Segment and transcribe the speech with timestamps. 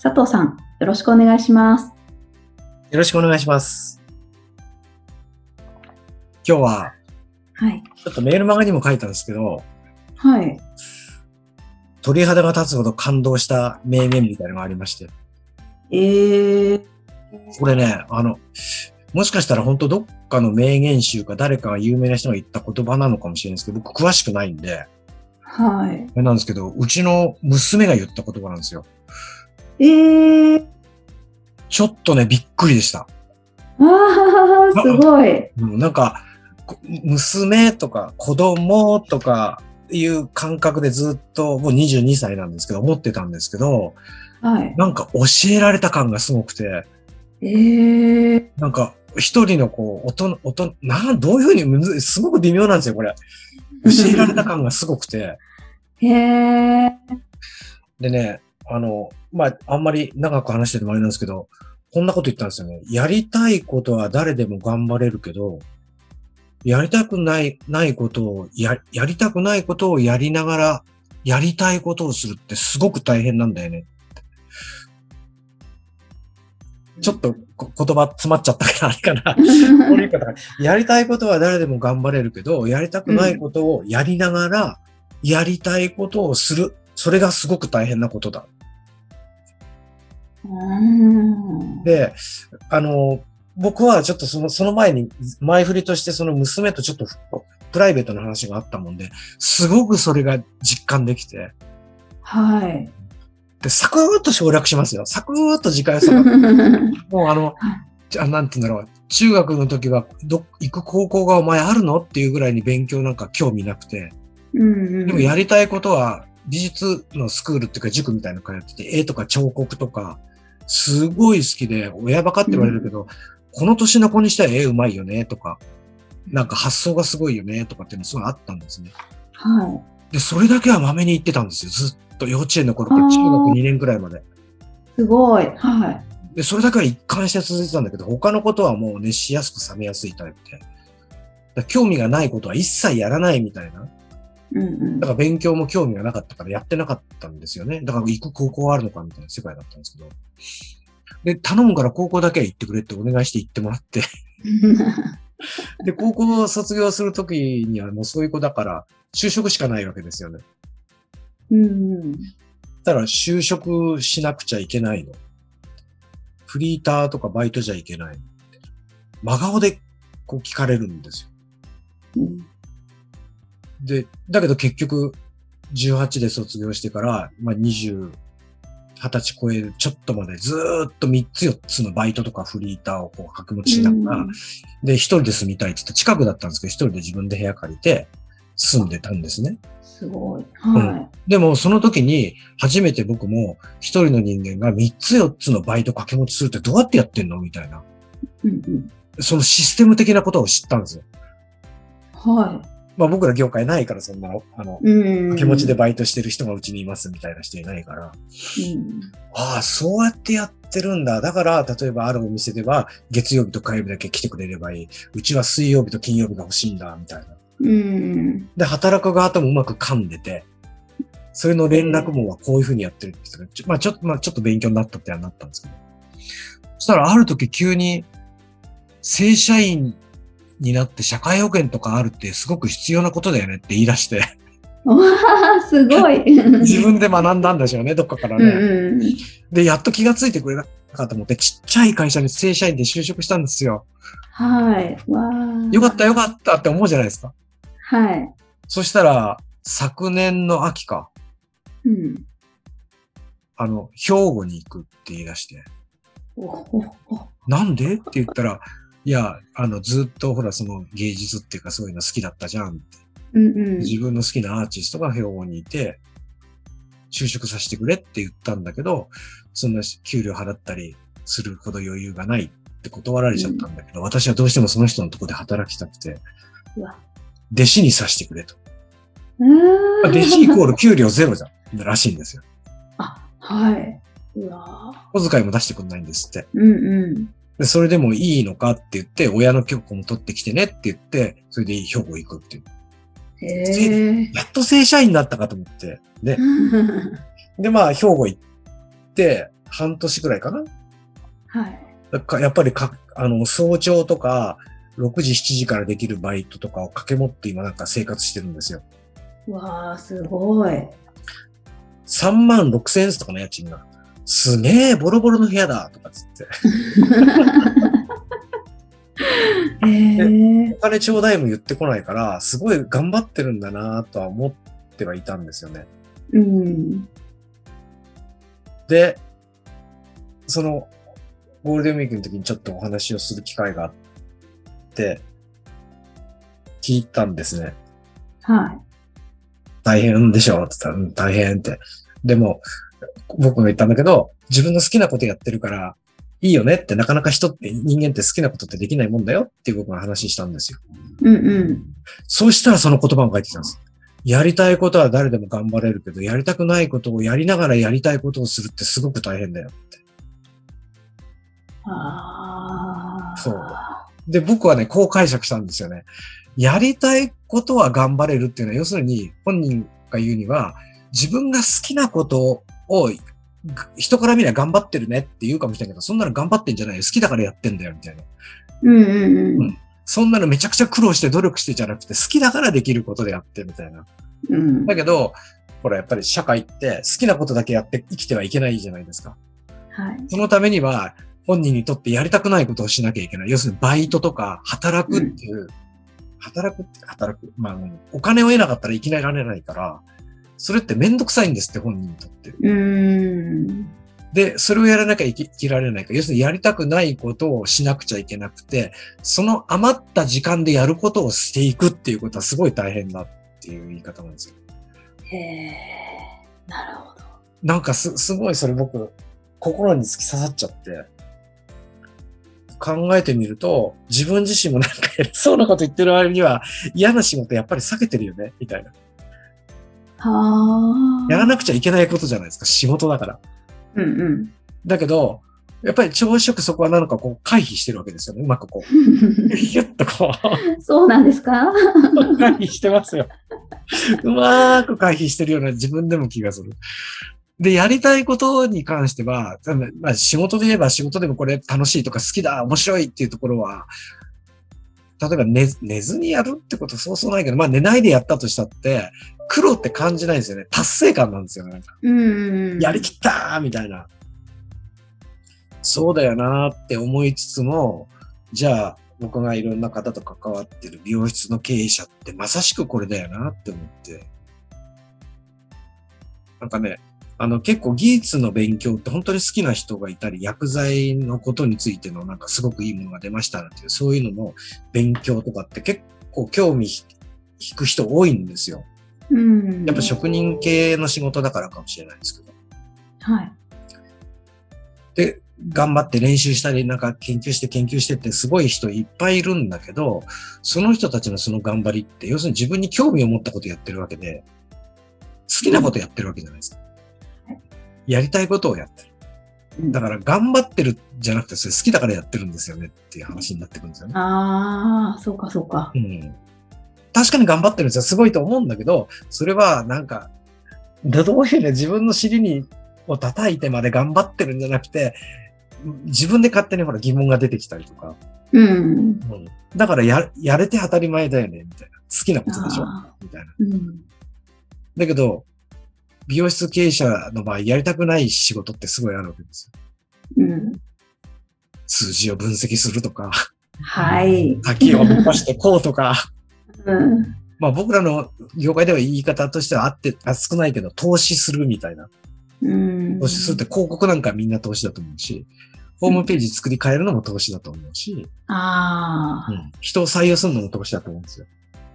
[0.00, 1.86] 佐藤さん、よろしくお願いします。
[2.92, 4.00] よろしくお願いします。
[6.46, 6.94] 今日は、
[7.54, 7.82] はい。
[7.96, 9.64] ちょっとメールマガにも書いたんですけど、
[10.14, 10.60] はい。
[12.00, 15.08] 鳥肌が立つほど感動した名言みたいなのがありまして。
[15.90, 16.82] えー、
[17.58, 18.38] これね、あの、
[19.14, 24.86] もしかしたら本当どっかの名言集か誰かが有名な人が言った言葉なのかもしれないですけど、僕詳しくないんで、
[25.40, 26.22] はい。
[26.22, 28.84] なんですけど、うちの娘が言った言葉なんですよ。
[29.80, 30.66] えー、
[31.68, 33.06] ちょっとね、びっくりでした。
[33.80, 35.50] あー、すごい。
[35.60, 36.24] うんなんか、
[36.66, 43.94] こ娘とか子供とかいう感覚でずっと、もう22歳なんですけど、思ってたんですけど、
[44.40, 44.74] はい。
[44.76, 45.20] なんか教
[45.50, 46.84] えられた感がすごくて、
[47.40, 53.14] えー、なんか一人のこう、音、音、なん、どういうふうにむず、すごく微妙なんですよ、これ。
[53.84, 55.38] 教えられた感がすごくて。
[56.02, 56.90] えー、
[58.00, 61.48] でね、あの、まあ、あんまり長く話しててもあれなんですけど、
[61.92, 62.80] こんなこと言ったんですよね。
[62.90, 65.58] やりたいことは誰でも頑張れるけど、
[66.64, 70.84] やりたくない、ないことを、や、やりたくないことをやりながら、
[71.24, 73.84] やりたいことをするってすごく大変なんだよね。
[77.00, 79.34] ちょっと言葉詰まっちゃったから、あれかな。
[79.34, 84.80] こういう方がやりたいことは誰でも頑張れるけど、やりたくないことをやりながら、
[85.22, 86.74] やりたいことをする。
[86.94, 88.46] それがすごく大変なことだ。
[90.48, 92.12] うんで、
[92.70, 93.20] あの、
[93.56, 95.10] 僕はちょっとその、その前に、
[95.40, 97.06] 前振りとしてその娘とちょっと
[97.72, 101.50] プライベートな話があったもんで、すごくそれが実感できて、
[102.22, 102.90] はい。
[103.62, 105.04] で、サクーッと省略しますよ。
[105.06, 107.54] サクーッと時間を割くもうあの、
[108.08, 108.88] じゃあなんて言うんだろう。
[109.08, 111.98] 中学の時は、ど、行く高校がお前あるの？
[111.98, 114.12] っていうぐらいに勉強なんか興味なくて、
[114.52, 120.18] うんでもやりたいことは美術のスクールっていうか塾みたいなの通ってて、絵とか彫刻とか、
[120.68, 123.08] すごい好きで、親バカって言われるけど、
[123.52, 125.58] この年の子にしたら絵うまいよねとか、
[126.28, 128.92] なんか発想がすごいよねとかっていうのすごいあったんですね。
[129.32, 129.80] は
[130.12, 131.72] で、それだけはまめに言ってたんですよ。
[131.72, 134.18] ずっと幼稚園の頃から中学2年くらいまで。
[134.18, 134.20] い。
[134.96, 135.50] すごい。
[135.56, 136.36] はい。
[136.36, 140.60] で、それだけは一貫して続いてたんだけど、他のことはもう熱しやすく冷めやすいタイプで。
[141.64, 143.88] 興味がないことは一切やらないみたいな。
[144.52, 147.80] うんうんだから勉強も興味がなかったからやってなかったんですよね。
[147.82, 150.08] だから行く高校はあるのかみたいな世界だったんですけど。
[151.24, 154.02] で、頼むから高校だけは行ってくれってお願いして行ってもらって。
[155.84, 157.34] で、高校を卒業するとき
[157.68, 160.40] にはもうそういう子だから、就職しかないわけですよね。
[161.50, 162.12] うんうん。
[162.84, 165.12] だから就職しなくちゃいけないの。
[166.46, 168.22] フリーターとかバイトじゃいけないの。
[169.22, 169.80] 真顔で
[170.26, 171.28] こう聞かれるんですよ。
[172.16, 172.46] うん
[173.88, 175.12] で、だけど結局、
[175.74, 178.12] 18で卒業してから、まあ、20、
[178.96, 184.26] 20歳超えるちょっとまでずーっと3つ4つのバイトとかフリーターをこう掛け持ちしながら、
[184.84, 188.08] で、一人で住みたいって言って近くだったんですけど、一人で自分で部屋借りて
[188.56, 189.58] 住んでたんですね。
[189.82, 190.44] すごい。
[190.54, 197.40] はでも、その時に、初めて僕も一人の人間が3つ4つのバイト掛け持ちするってどうやってやってんの？
[197.40, 197.78] みたいな。
[198.44, 198.48] い。
[198.48, 198.92] うんうん。
[199.20, 201.02] そのシステム的なことを知ったんですよ。
[202.14, 202.62] は
[202.98, 204.90] まあ僕ら業界ないから、そんな、あの、い。
[204.90, 205.28] うん。
[205.30, 208.06] 掛け持ちでバイトしてる人がうちにいますみたいな人いないから。
[208.06, 209.00] うん。
[209.34, 211.20] ああ、そうやってやってるんだ。
[211.20, 214.88] だから、例えばあるお店では、月曜日と火曜日だけ来てくれればいい。
[215.14, 217.26] うちは水曜日と金曜日が欲しいんだ、みたいな。
[217.60, 218.48] うん。
[218.56, 220.44] で、働く側ともうまく噛んでて、
[221.32, 225.74] それの連絡網はこういうふうにやってるって言ってたからちょまあちょっと、まあちょっと勉強になったってはなったんですけど。
[226.78, 228.04] そしたらある時急に、
[229.02, 229.94] 正社員
[230.60, 234.22] になって社会保険とかあるってすごく必要なことだよねって言い出して、
[234.84, 236.24] わあ、すごい。
[236.60, 238.46] 自分で学んだんでしょうね、どっかからうね。
[238.46, 239.00] んうん。
[239.52, 243.84] で、やっと気がついてくれなかったと思って、ちっちゃい会社に正社員で就職したんですよ。
[244.32, 244.96] はい。
[245.08, 245.68] わあ。
[245.70, 247.34] よかったよかったって思うじゃないですか。
[247.90, 248.34] はい。
[248.66, 251.10] そしたら、昨年の秋か、
[251.84, 252.24] うん。
[253.56, 255.64] あの、兵庫に行くって言い出して、
[256.36, 257.94] おおおなんで？
[257.94, 258.60] って言ったら、
[259.04, 262.80] いや、あの、ずっとほら、その芸術っていうかそういうの好きだったじゃんって。
[263.34, 263.78] うんうん。
[263.78, 266.00] 自分の好きなアーティストが兵庫にいて、
[267.10, 269.08] 就職させてくれって言ったんだけど、
[269.54, 272.50] そんな給料払ったりするほど余裕がないっ
[272.82, 276.18] て断られちゃったんだけど、私はどうしてもその人のとこで働きたくて。
[277.52, 278.56] 弟子にさせてくれと。
[279.38, 281.78] うーん弟子イコール給料ゼロじゃん。
[281.78, 282.42] らしいんですよ。
[282.98, 284.00] あ、はい。
[284.36, 286.46] うわ小遣いも出してくんないんですって。
[286.54, 287.34] うんうん。
[287.58, 292.64] で、それでもいいのかって言って、親の許可も取ってきてねって言って、それで兵庫行くっていう。
[293.40, 293.46] へ
[294.26, 294.30] え。
[294.32, 296.00] やっと正社員になったかと思って。
[296.22, 296.38] で、
[297.58, 298.40] で、まあ、兵庫行っ
[299.14, 300.64] て、半年くらいかな。
[301.48, 301.78] はい。
[302.12, 304.56] だかやっぱりか、あの、早朝とか、
[304.96, 308.82] 6時、7時からできるバイトとかを掛け持って今なんか生活してるんですよ。
[309.48, 310.88] うわあ、すごい。
[312.06, 313.84] 3万6千円とかの家賃が。
[314.30, 316.44] すげえ、ボロボロの部屋だとかつって。
[319.86, 319.88] へ
[320.68, 320.74] え。
[320.74, 324.52] お金ちょうだいも言ってこないから、すごい頑張ってるんだなとは思っ
[324.96, 325.86] てはいたんですよね。
[326.32, 327.08] うん。
[328.86, 329.18] で、
[330.46, 330.86] その、
[331.64, 333.92] ゴールデンウィークの時にちょっとお話をする機会があっ
[334.94, 335.22] て、
[336.82, 337.72] 聞いたんですね。
[338.42, 338.78] はい。
[339.82, 340.64] 大変でしょ？
[340.64, 341.80] って言ったら、うん、大変って。
[342.26, 342.60] でも、
[343.38, 345.96] 僕が言ったんだけど、自分の好きなことやってるから、
[346.40, 350.78] いいよねって、なかなか人って、人間って好きなことってできないもんだよっていう僕が話したんですよ。
[351.22, 351.82] うんうん。
[352.26, 353.80] そうしたらその言葉が返ってきたんです。
[354.24, 360.04] やりたいことは誰でも頑張れるけど、やりたくないことをやりながらやりたいことをするってすごく大変だよって。
[361.84, 363.36] ああ。
[363.36, 363.60] そう
[364.28, 366.04] で、僕はね、こう解釈したんですよね。
[366.56, 370.74] やりたいことは頑張れるっていうのは、要するに、本人が言うには、
[371.12, 373.10] 自分が好きなことを、
[373.96, 377.02] 人から見りゃ頑張ってるねって言うかもしれないけど、そんなの頑張ってんじゃないよ。
[377.02, 378.22] 好きだからやってんだよ、みたいな。
[378.82, 379.78] うんうんうん。
[380.04, 384.06] そんなのめちゃくちゃ苦労して努力してじゃなくて、好きだからできることでやって、みたいな。
[384.48, 384.86] うん。
[384.86, 385.32] だけど、
[385.82, 389.36] ほら、やっぱり社会って好きなことだけやって生きてはいけないじゃないですか。
[389.90, 390.24] はい。
[390.28, 391.14] そのためには、
[391.46, 393.50] 本人にとってやりたくないことをしなきゃいけない。
[393.50, 395.66] 要するにバイトとか働くっていう、
[396.38, 397.52] 働くって働く。
[397.56, 397.78] まあ、
[398.12, 400.00] お金を得なかったら生きられないから、
[400.58, 402.52] それってめんどくさいんですって、本人にとって。
[404.32, 413.26] で、それをやらなきゃ生きられないから、要するにやりたくないことをしなくちゃいけなくて、その余った時間でやることをしていくっていうことはすごい大変だっ
[413.62, 414.54] ていう言い方なんですよ。
[415.24, 415.72] へえ。
[416.66, 417.24] なるほど。
[417.62, 419.10] なんかす、すごいそれ僕、
[419.60, 421.04] 心に突き刺さっちゃって、
[422.78, 426.62] 考えてみると、自分自身もなんか偉 そうなこと言ってる割には、
[426.94, 428.92] 嫌な仕事やっぱり避けてるよね、みたいな。
[430.18, 431.32] はあ。
[431.32, 433.38] やらなくちゃいけないことじゃないですか、仕事だから。
[433.96, 434.52] うんうん。
[434.86, 435.40] だけど、
[435.82, 438.42] やっぱり朝食そこはなんかこう回避してるわけですよね。
[438.42, 438.88] うまくこう、
[439.54, 440.32] ギュッとこ
[440.78, 441.72] う、そうなんですか？
[442.38, 443.28] 回避してますよ。
[444.24, 446.72] うまーく回避してるような自分でも気がする。
[447.60, 449.58] で、やりたいことに関しては、
[450.00, 453.86] まあ、仕事で言えば仕事でもこれ楽しいとか好きだ、面白いっていうところは、
[455.20, 459.10] 例えば寝寝ずにやるってことそうそうないけど、まあ寝ないでやったとしたって、
[459.48, 460.66] 苦労って感じないんですよね。
[460.70, 461.72] 達成感なんですよね。
[461.72, 462.78] なんかうんうん。
[462.80, 464.06] やりきったーみたいな。
[465.82, 468.08] そうだよなーって思いつつも、
[468.52, 474.26] じゃあ僕がいろんな方と関わってる美容室の経営者ってまさしくこれだよなって思って。
[476.60, 476.98] なんかね、
[477.38, 484.54] あの結構技術の勉強って本当に好きな人がいたり、薬剤のことについてのなんかすごくいいものが出ましたなんていう、そういうのの
[484.92, 486.00] 勉強とかって結
[486.32, 486.88] 構興味
[487.60, 488.84] 引く人多いんですよ。
[489.30, 489.84] うん。
[489.84, 492.52] やっぱ職人系の仕事だからかもしれないですけど。
[493.20, 493.52] はい。
[495.14, 500.22] で、頑張って練習したり、なんか研究して研究してってすごい人いっぱいいるんだけど、
[500.62, 504.44] その人たちのその頑張りって、要するに自分に興味を持ったことやってるわけで、
[505.48, 506.78] 好きなことやってるわけじゃないですか。
[508.06, 509.08] やりたいことをやってる。
[509.92, 514.14] だから頑張ってるじゃなくて、それ好きだからやってるんですよねっていう話になってくるんですよね。
[514.16, 515.92] ああ、そうかそうか。
[515.94, 516.34] うん。
[517.18, 518.02] 確かに頑張ってるんですよ。
[518.02, 520.30] すごいと思うんだけど、それはなんか、
[521.04, 522.64] どういうね、自分の尻に、
[523.08, 525.14] を叩いてまで頑張ってるんじゃなくて、
[526.04, 528.14] 自分で勝手にほら疑問が出てきたりとか。
[528.52, 528.66] うん。
[528.68, 529.20] うん、
[529.74, 531.98] だからや、やれて当たり前だよね、みたいな。
[531.98, 533.52] 好きなことでしょあみたいな。
[533.60, 534.00] ーうん。
[534.96, 535.44] だけど、
[536.28, 539.72] 美容室経営者の場合、やりたくない仕事ってすごいあるわけです
[540.36, 540.44] よ。
[540.44, 540.72] うん。
[541.86, 543.30] 数字を分析するとか、
[543.80, 544.60] はい。
[544.62, 546.30] 滝を伸ばしてこうとか。
[546.84, 547.36] うん。
[547.58, 552.08] まあ僕らの業界では言い方としてはあって、あ少ないけど、投資するみたいな。
[552.62, 553.20] うん。
[553.20, 555.46] 投資するって広告なんかみんな投資だと思うし、
[556.00, 561.46] ホームページ作り変えるのも投資だと思うし、ああ、うん、人を採用するのも投資だと思うんですよ。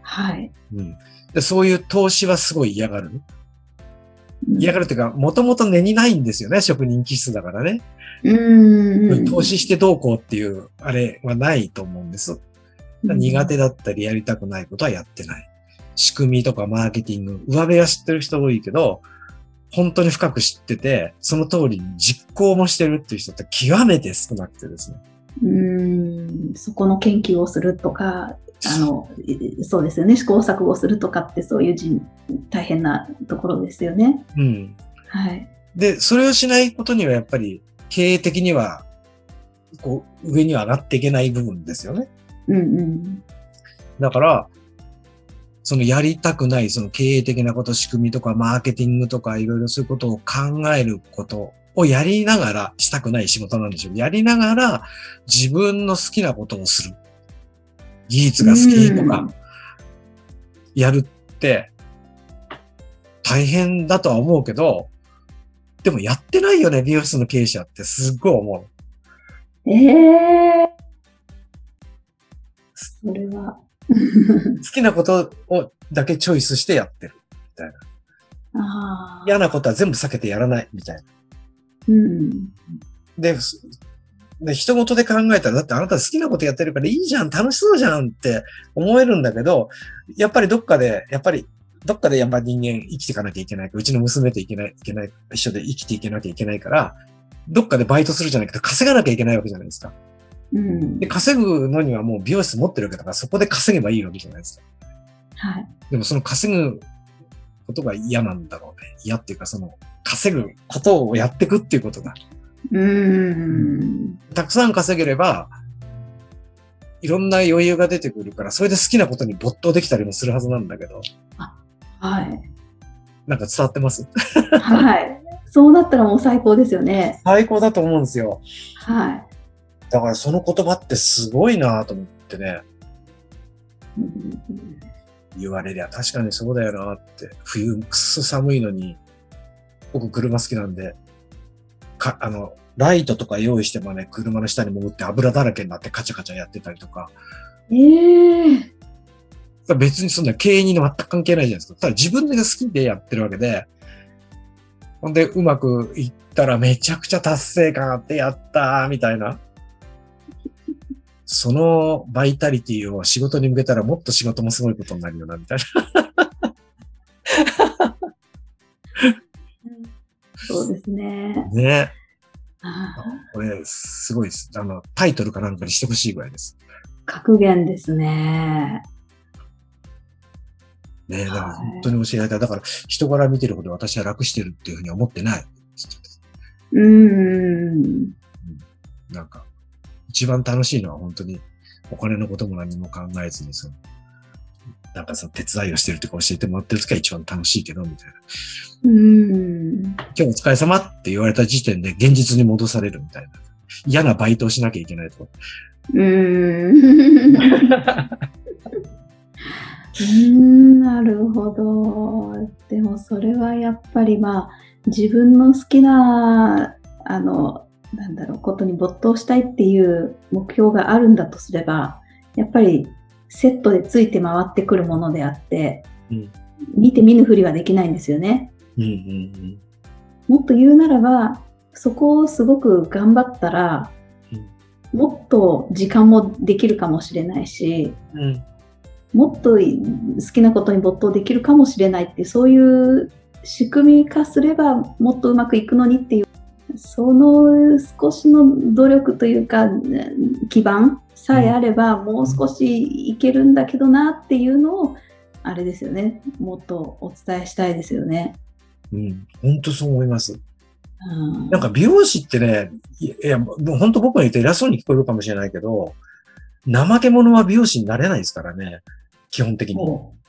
[0.01, 0.51] はい。
[0.75, 0.97] うん、
[1.33, 3.21] でそういう投資はすごい嫌がる。
[4.57, 7.81] 嫌がるというか、もともと根にないんですよね、職人気質だからね。
[8.23, 9.25] うん。
[9.25, 12.39] 投資してどうこうっていう、あれはないと思うんです。
[13.03, 15.49] 苦手だったりやりたくないことはやってない。
[15.95, 19.01] 仕組みとかマーケティング、上辺は知ってる人多いけど、
[19.71, 24.97] 本当に深く知ってて、その通りに実行もしてるっていう人って極めて少なくてですね。
[25.41, 26.53] うん。
[26.55, 30.15] そこの研究をするとか、あの、いそうですよね。
[30.15, 32.01] 試行錯誤するとかってそういう人
[32.49, 34.23] 大変なところですよね。
[34.37, 34.75] うん。
[35.09, 35.47] はい。
[35.75, 38.85] で、それをしないことにはやっぱり経営的には、
[39.81, 42.09] こう、上には上がっていけない部分ですよね。
[42.47, 43.23] うんうん。
[43.99, 44.47] だから、
[45.63, 53.97] そのやりたくない、その経営的なこと、仕組みとか、マーケティングとか、いろいろそういうことを考えることをやりながら、したくない仕事なんでしょう。
[53.97, 54.83] やりながら、
[55.25, 56.95] 自分の好きなことをする。
[58.09, 59.33] 技術が好きとか、
[60.75, 61.71] やるって、
[63.23, 64.89] 大変だとは思うけど、
[65.81, 68.67] でもやってないよね、美容室の経営者ってすっごい思
[69.65, 69.71] う。
[69.71, 70.82] ええ
[73.05, 73.59] それは。
[73.89, 73.95] 好
[74.73, 77.15] きなことをだけチョイスしてやってる。
[78.55, 79.23] ああ。
[79.27, 81.03] 嫌なことは全部避けてやらない、みたいな。
[81.89, 82.49] うん。
[83.17, 83.61] で、す
[84.41, 88.43] で人事で考えたら、だってあなた好きなことやってるからいいじゃん、楽しそうじゃんって
[88.75, 89.69] 思えるんだけど、
[90.17, 91.47] やっぱりどっかで、やっぱり、
[91.85, 93.69] どっかでやっぱ人間生きていかなきゃいけない。
[93.73, 96.95] うちの娘といけない、いけない、一緒で生きていけなきゃいけないから、
[97.47, 99.93] どっかでバイトするじゃなくて稼がなきゃいけないわけじゃないですか。
[100.53, 101.07] うんで、。
[101.07, 104.63] 稼ぐのにはもう美容室持ってるわけだから、そこで稼げばいいわけじゃないですか。
[105.35, 105.67] はい。
[105.91, 106.79] でもその稼ぐ
[107.67, 108.87] ことが嫌なんだろうね。
[109.03, 112.13] 嫌っていうか、その稼ぐことをやっていくっていうことが。
[112.71, 114.19] うん。
[114.33, 115.49] たくさん稼げれば、
[117.01, 121.01] いろんな余裕が出てくるから、それで好きなことに没頭できたりもするはずなんだけど、
[121.99, 122.41] はい。
[123.27, 124.07] なんか伝わってます？
[124.51, 125.21] はい。
[125.45, 127.21] そうなったらもう最高ですよね。
[127.23, 128.41] 最高だと思うんですよ。
[128.75, 129.23] はい。
[129.93, 132.63] だからその言葉ってすごいなと思ってね、
[133.97, 134.79] うん
[135.37, 137.31] 言われりゃ確かにそうだよなって。
[137.43, 138.97] 冬くっそ寒いのに、
[139.91, 140.95] 僕車好きなんで、
[141.97, 147.09] か、あの、ライトとか用意してもね、車の下に潜って油だらけになってカチャカチャやってたりとか、
[147.71, 151.79] ええ別にそんな経営に全く関係ないじゃないですか。
[151.79, 153.65] ただ自分が好きでやってるわけで、
[155.01, 159.39] ほんでうまくいったらめちゃくちゃ達成感あってやったーみたいな。
[161.25, 165.57] そのバイタリティを仕事に向けたらもっと仕事もすごいことになるよな、みたい
[170.35, 171.33] そうですね。
[171.33, 171.61] な。
[171.61, 171.91] ね。
[172.61, 172.95] あ
[173.33, 174.51] これ、すごいです。
[174.55, 176.57] あの、タイトルかなんかにしてほしいぐらいです。
[176.59, 176.63] ー
[177.05, 178.83] 格言ですね。
[181.07, 181.25] ね。
[181.25, 182.39] だからはい本当に教えられたい。
[182.39, 185.45] だから人柄見てるほど私は楽してるっていうふうには思ってない。
[186.73, 188.13] うーん。
[189.09, 189.45] なんか、
[190.13, 191.41] 一番楽しいのは本当に
[191.89, 193.73] お金のことも何も考えずに、その、
[194.93, 198.13] なんかその手伝いをしてるとか教えてもらってる時が一番楽しいけど、みたいな。
[198.83, 199.81] うーん。
[199.83, 203.29] 今日お疲れ様って言われた時点で現実に戻されるみたいな。
[203.87, 205.31] 嫌なバイトをしなきゃいけないとか。
[205.93, 206.75] うーん。
[209.93, 212.49] うーんなるほど。
[212.69, 214.49] でもそれはやっぱりまあ
[214.85, 217.62] 自分の好きなあの
[217.95, 222.01] なんだろうことに没頭したいっていう目標があるんだとすれば
[222.35, 222.87] やっぱり
[223.29, 226.31] セットでついて回ってくるものであって、うん
[226.75, 228.53] 見て見ぬふりはできないんですよね。
[228.77, 229.59] うんうん
[230.29, 231.41] もっと言うならば
[231.73, 233.91] そこをすごく頑張ったら、
[234.93, 238.21] もっと時間もできるかもしれないしうん。
[238.21, 238.43] うん。
[239.13, 243.11] もっと好きなことに没頭できるかもしれないってそういう
[243.43, 246.27] 仕組み化すればもっとうまくいくのにっていう
[246.75, 249.67] その少しの努力というか
[250.49, 254.97] 基盤さえあればもう少しいけるんだけどなっていうのを
[255.43, 258.35] あれですよねもっとお伝えしたいですよね。
[258.91, 259.27] うん。
[259.41, 260.33] 本当そう思います。
[260.33, 265.93] うんなんか美容師ってね、いいや、もう本当僕が言って偉そうに聞こえるかもしれないけど、
[266.65, 268.81] 怠け者は美容師になれないですからね。
[269.29, 269.75] 基本的に。
[269.75, 270.23] もう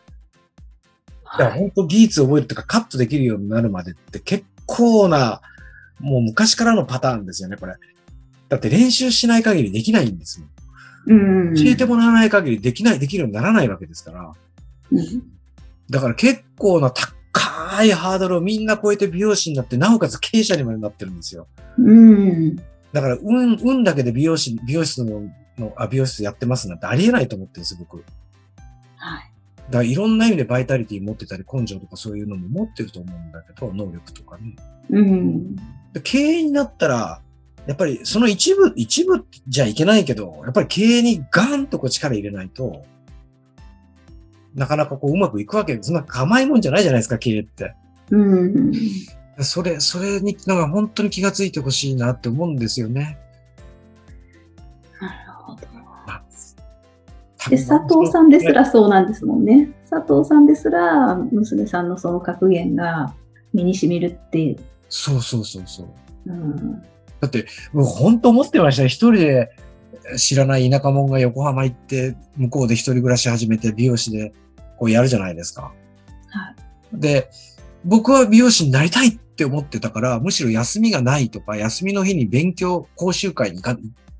[1.38, 5.40] だから本当技術を覚えるとかカットできるようになるまでって結構な、
[6.00, 7.74] もう昔からのパターンですよね、これ。
[8.48, 10.46] だって練習しない限りできないんですよ。
[11.06, 14.32] うん教えてもらわない限りできない、できるようにならないわけですから。
[14.92, 15.22] うん
[15.90, 21.46] だから結構な高いハードルをみんな超えて美容師になって、なおかつ経営者にまでなってるんですよ。
[21.78, 22.56] うん
[22.92, 25.22] だから、運、運だけで美容師、美容室の、
[25.58, 28.04] のあ、美容室やってますなんてありえないと思ってるんですよ、僕。
[28.96, 29.30] はい
[29.66, 34.56] だからいろんな意味でバイタリティ持ってたり、根性とかそういうのも持ってると思うんだけど、能力とかね。
[34.90, 35.56] うん。
[35.94, 37.20] で経営になったら、
[37.66, 42.82] やっぱりその一部、一部じゃいけないけど、やっぱり経営にガンとこう力入れないと、
[44.54, 47.74] なかなかこううまくいくわけ、そんな甘いもんじゃないじゃないですか、経営って。
[48.10, 48.72] うん。
[49.40, 53.18] それ、それに、なんか本当に気がついてほしいなって思うんですよね。
[55.00, 55.60] なるほど。
[57.38, 59.70] 多で、分佐藤さんですらそうなんですもんね。
[59.90, 63.14] 佐藤さんですら、娘さんのその格言が
[63.52, 64.56] 身に染みるって、
[64.96, 65.88] そうそうそうそう。
[66.26, 66.80] うん。
[67.20, 68.88] だって、もう本当思ってましたよ。
[68.88, 69.50] 一人で
[70.16, 74.32] 知らない田舎者が横浜行って、向こうで一人暮らし始めて美容師で
[74.78, 75.62] こうやるじゃないですか。
[75.62, 76.54] は
[76.96, 77.00] い。
[77.00, 77.28] で、
[77.84, 83.62] 僕は美容師になりたいって思ってたから、むしろ休みがないとか、休みの日に勉強、講習会に行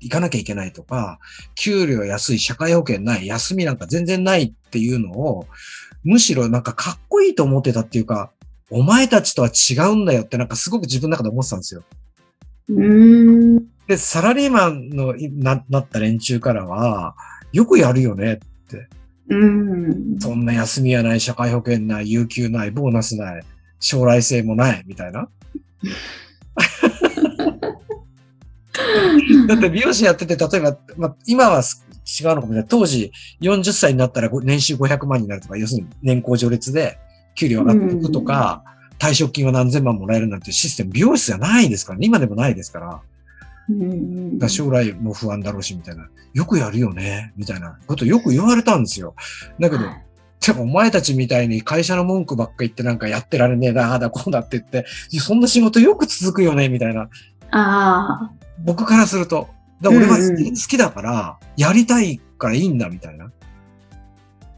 [0.09, 1.19] かなきゃいけないとか、
[1.55, 5.47] 給料安い、社会保険ない、休みなんか全然ないっていうのを、
[6.03, 8.33] むしろなんかかっこいいと思ってたっていうか、
[8.69, 11.83] お前たちとは違うんだよってなんかすごく自分の中で思ってたんですよ。
[12.69, 13.65] うーん。
[13.87, 17.15] で、サラリーマンのいななった連中からは、
[17.53, 18.39] よくやるよね。
[19.29, 20.19] うん。
[20.19, 23.43] そんな休みはない、社会保険ない、有給ない、ボーナスない、
[23.79, 25.27] 将来性もない、みたいな。
[29.47, 31.85] だって美容師やってて、例えば、まあ、今はす
[32.21, 32.65] 違うのかもしれない。
[32.67, 36.99] 当時、40歳になったらご年収500万になるとか、要するに年功序列で
[37.35, 38.63] 給料上がっていくとか、
[38.97, 42.07] 退職金は何千万もらえるなんてシステム、美容室じゃないですからね。
[42.07, 43.01] 今でもないですから。
[43.67, 46.07] うん将来も不安だろうし、みたいな。
[46.33, 49.15] よくやるよね、みたいなことよく言われたんですよ。
[49.59, 50.05] だけど、はい
[50.45, 54.85] でもお前たちみたいに会社の文句ばっか言ってなんかやってられねえな、ああだこうだって言って、
[55.19, 57.09] そんな仕事よく続くよね、みたいな。
[57.49, 58.31] ああ。
[58.63, 59.47] 僕からすると。
[59.81, 63.31] だ俺は好きだから、やりたいからいいんだ、みたいな。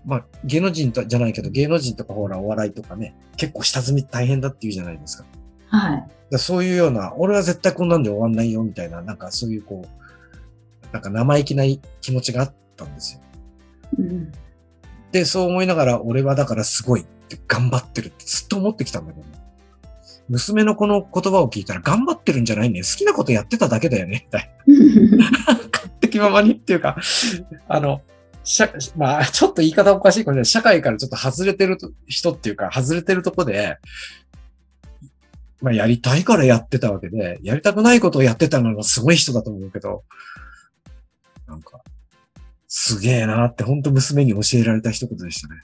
[0.07, 5.25] まあ、芸能人とじゃないけど、芸能人とかほら、お笑いとかね、結構下積み大変だって言うじゃないですか。
[5.67, 6.07] はい。
[6.31, 11.65] らそういうような、俺は絶対こんなんで終わんないよ、みたいな、なんかそういうこう、なんか生意気な
[11.99, 13.21] 気持ちがあったんですよ。
[13.99, 14.31] うん。
[15.11, 19.25] で、そう思いながら、俺はだからすごいって頑張ってるってずっと思ってきたんだけど、
[20.29, 22.79] 娘のこの言葉を聞いたら頑張ってるんじゃないね。
[22.79, 24.25] 好きなことやってただけだよね。
[24.25, 24.49] みたい
[25.17, 25.25] な。
[25.71, 26.95] 勝手気ままにっていうか、
[27.67, 28.01] あの、
[28.47, 30.45] 社まあ、 ちょっと言い方おかしいかもしれない。
[30.45, 33.77] 社会からちょっと外れてる人っていうか、外れてるとこで、
[35.61, 40.05] まあ、やりたいからやってたわけで、やりたくないことをやってたのがすごい人だと思うけど、
[41.45, 41.81] なんか、
[42.69, 45.61] すげえなって本当娘に教えられた一言でしたね。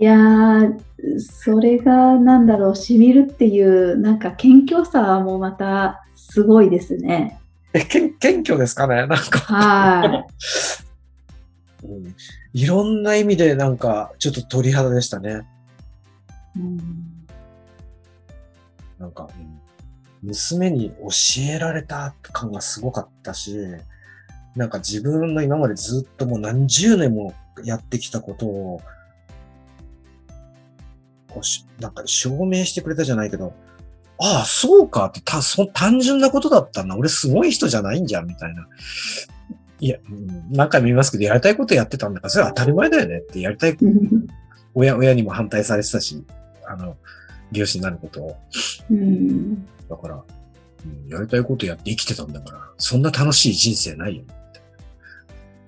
[0.00, 0.80] いやー、
[1.20, 7.38] それがなんだろう、しみるっていう、なんか謙虚さもまたすごいですね。
[7.72, 9.06] え、謙虚ですかね？
[9.06, 10.26] なんか、は
[11.82, 12.14] うん。
[12.52, 15.46] いろんな意味でなんか、ちょっと鳥肌でしたね。
[16.56, 16.60] い。
[16.60, 17.26] うん。
[18.98, 19.60] なんか、うん。
[20.22, 23.56] 娘に教えられた感がすごかったし、
[24.54, 28.82] なんか自分の今までずっともう何十年もやってきたことを、
[31.28, 33.54] こうしなんか証明してくれたじゃないけど、
[34.22, 36.96] ああ、そうかってたそ単純なことだったんだ。
[36.96, 38.66] 俺すごい人じゃないんじゃん、みたいな。
[39.80, 43.78] いや、うん何回も言いますけど、やりたいことやってたんだから、それは当たり前だよねって、やりたい、
[44.74, 46.22] 親、親にも反対されてたし、
[46.66, 46.96] あの、
[47.50, 48.36] 美容師になることを。
[48.90, 54.22] うんだから、うんやりたいことやって生きてたんだから、そんな楽しい人生ないよ。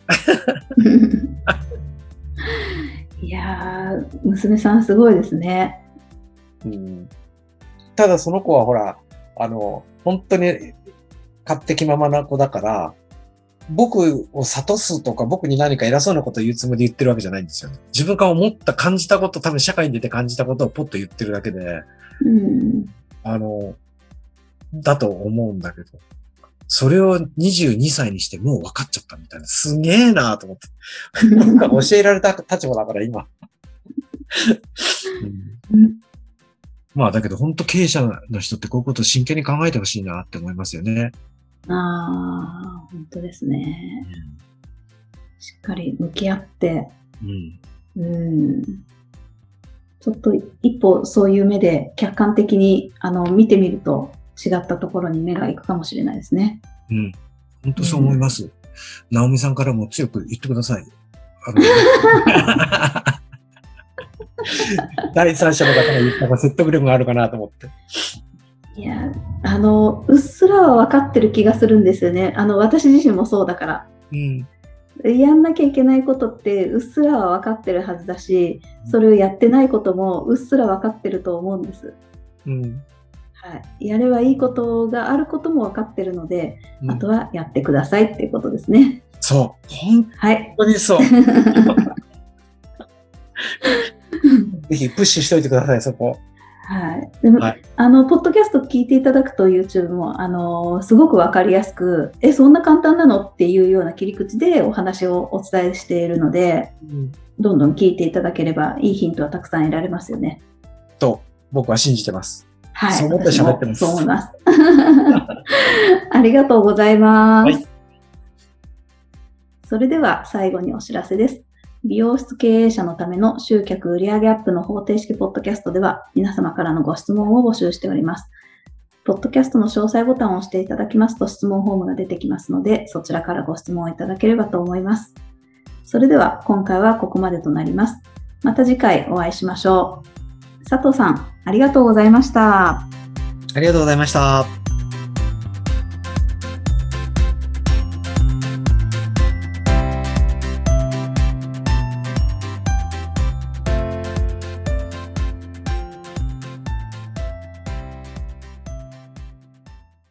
[3.22, 5.78] いやー、娘さんすごいですね。
[6.66, 7.08] うん、
[8.02, 8.98] ただその子はほら、
[9.36, 10.72] あの、本当に
[11.46, 12.94] 勝手気ままな子だから、
[13.70, 17.78] 僕を諭すとか僕に何か偉そうなことを言うつもりで言ってるわけじゃないんですよね。
[17.92, 21.84] 自分が思った、感じたこと、多分社会に出て感じたことをポッと言ってるだけで、
[22.24, 22.86] うん。
[23.22, 23.76] ああの、
[24.74, 25.86] だと思うんだけど、
[26.66, 30.66] それを22歳にしてもう分かっちゃったみたいな、すげえなと思って。
[31.88, 33.28] 教えられた立場だから今。
[35.72, 36.02] うん
[36.94, 41.12] まあだけど本当経営者の人ってこういうことを真剣に考えてほしいなって思いますよね。
[41.68, 44.06] あー、本当ですね。
[45.38, 46.88] しっかり向き合って、
[47.22, 47.60] うん。
[47.96, 48.62] うん。
[50.00, 54.12] ちょっと一歩そういう目で客観的にあの見てみると
[54.44, 56.60] 違ったところに目が行くかもしれないですね。
[56.90, 57.12] うん。
[57.62, 58.50] 本当そう思います。
[59.10, 60.84] ナオミさんからも強く言ってください。
[61.46, 63.12] あの
[65.14, 67.68] 第三者の方が言った方が説得力があるかなと思って。
[68.74, 72.32] いや、あの、うっすらは分かってる気がするんですよね。
[72.36, 73.86] あの、私自身もそうだから。
[74.12, 74.46] うん。
[75.04, 81.92] やんなきゃいけないことってうっすらは分かってるはずだし、それをやってないこともうっすら分かってると思うんです。
[82.46, 82.82] うん。
[83.34, 83.88] はい。
[83.88, 89.02] やればいいことがあることも分かってるので、うんあとはやってくださいっていうことですね。
[89.20, 89.68] そう。
[89.68, 90.54] 本はい。
[90.56, 91.00] 当にそう。
[94.68, 96.18] ぜひプッシュしといてください、そこ。
[96.64, 97.10] はい。
[97.22, 106.72] でも、はいあの、ポッドキャスト聞いていただくと YouTube も、あの、すごくわかりやすく、え、そんな簡単なのっていうような切り口でお話をお伝えしているので、
[107.38, 110.40] どんどん聞いていただければいいヒントはたくさん得られますよね。
[110.98, 111.20] と、
[111.50, 112.46] 僕は信じてます。
[112.72, 112.92] はい。
[112.92, 114.28] そう思って喋ってますそう思います。
[116.10, 117.46] ありがとうございます。
[117.46, 117.72] はい
[119.72, 121.40] それでは最後にお知らせです。
[121.84, 128.30] 美容室経営者のための集客売上アップの方程式ポッドキャストでは皆様からのご質問を募集しております。
[129.04, 135.12] ポッドキャストの詳細ボタンを押していただきますと質問フォームが出てきますので、そちらからご質問をいただければと思います。
[135.84, 138.00] それでは今回はここまでとなります。
[138.42, 140.04] また次回お会いしましょ
[140.62, 140.64] う。
[140.64, 142.82] 佐藤さん、ありがとうございました。
[143.54, 144.61] ありがとうございました。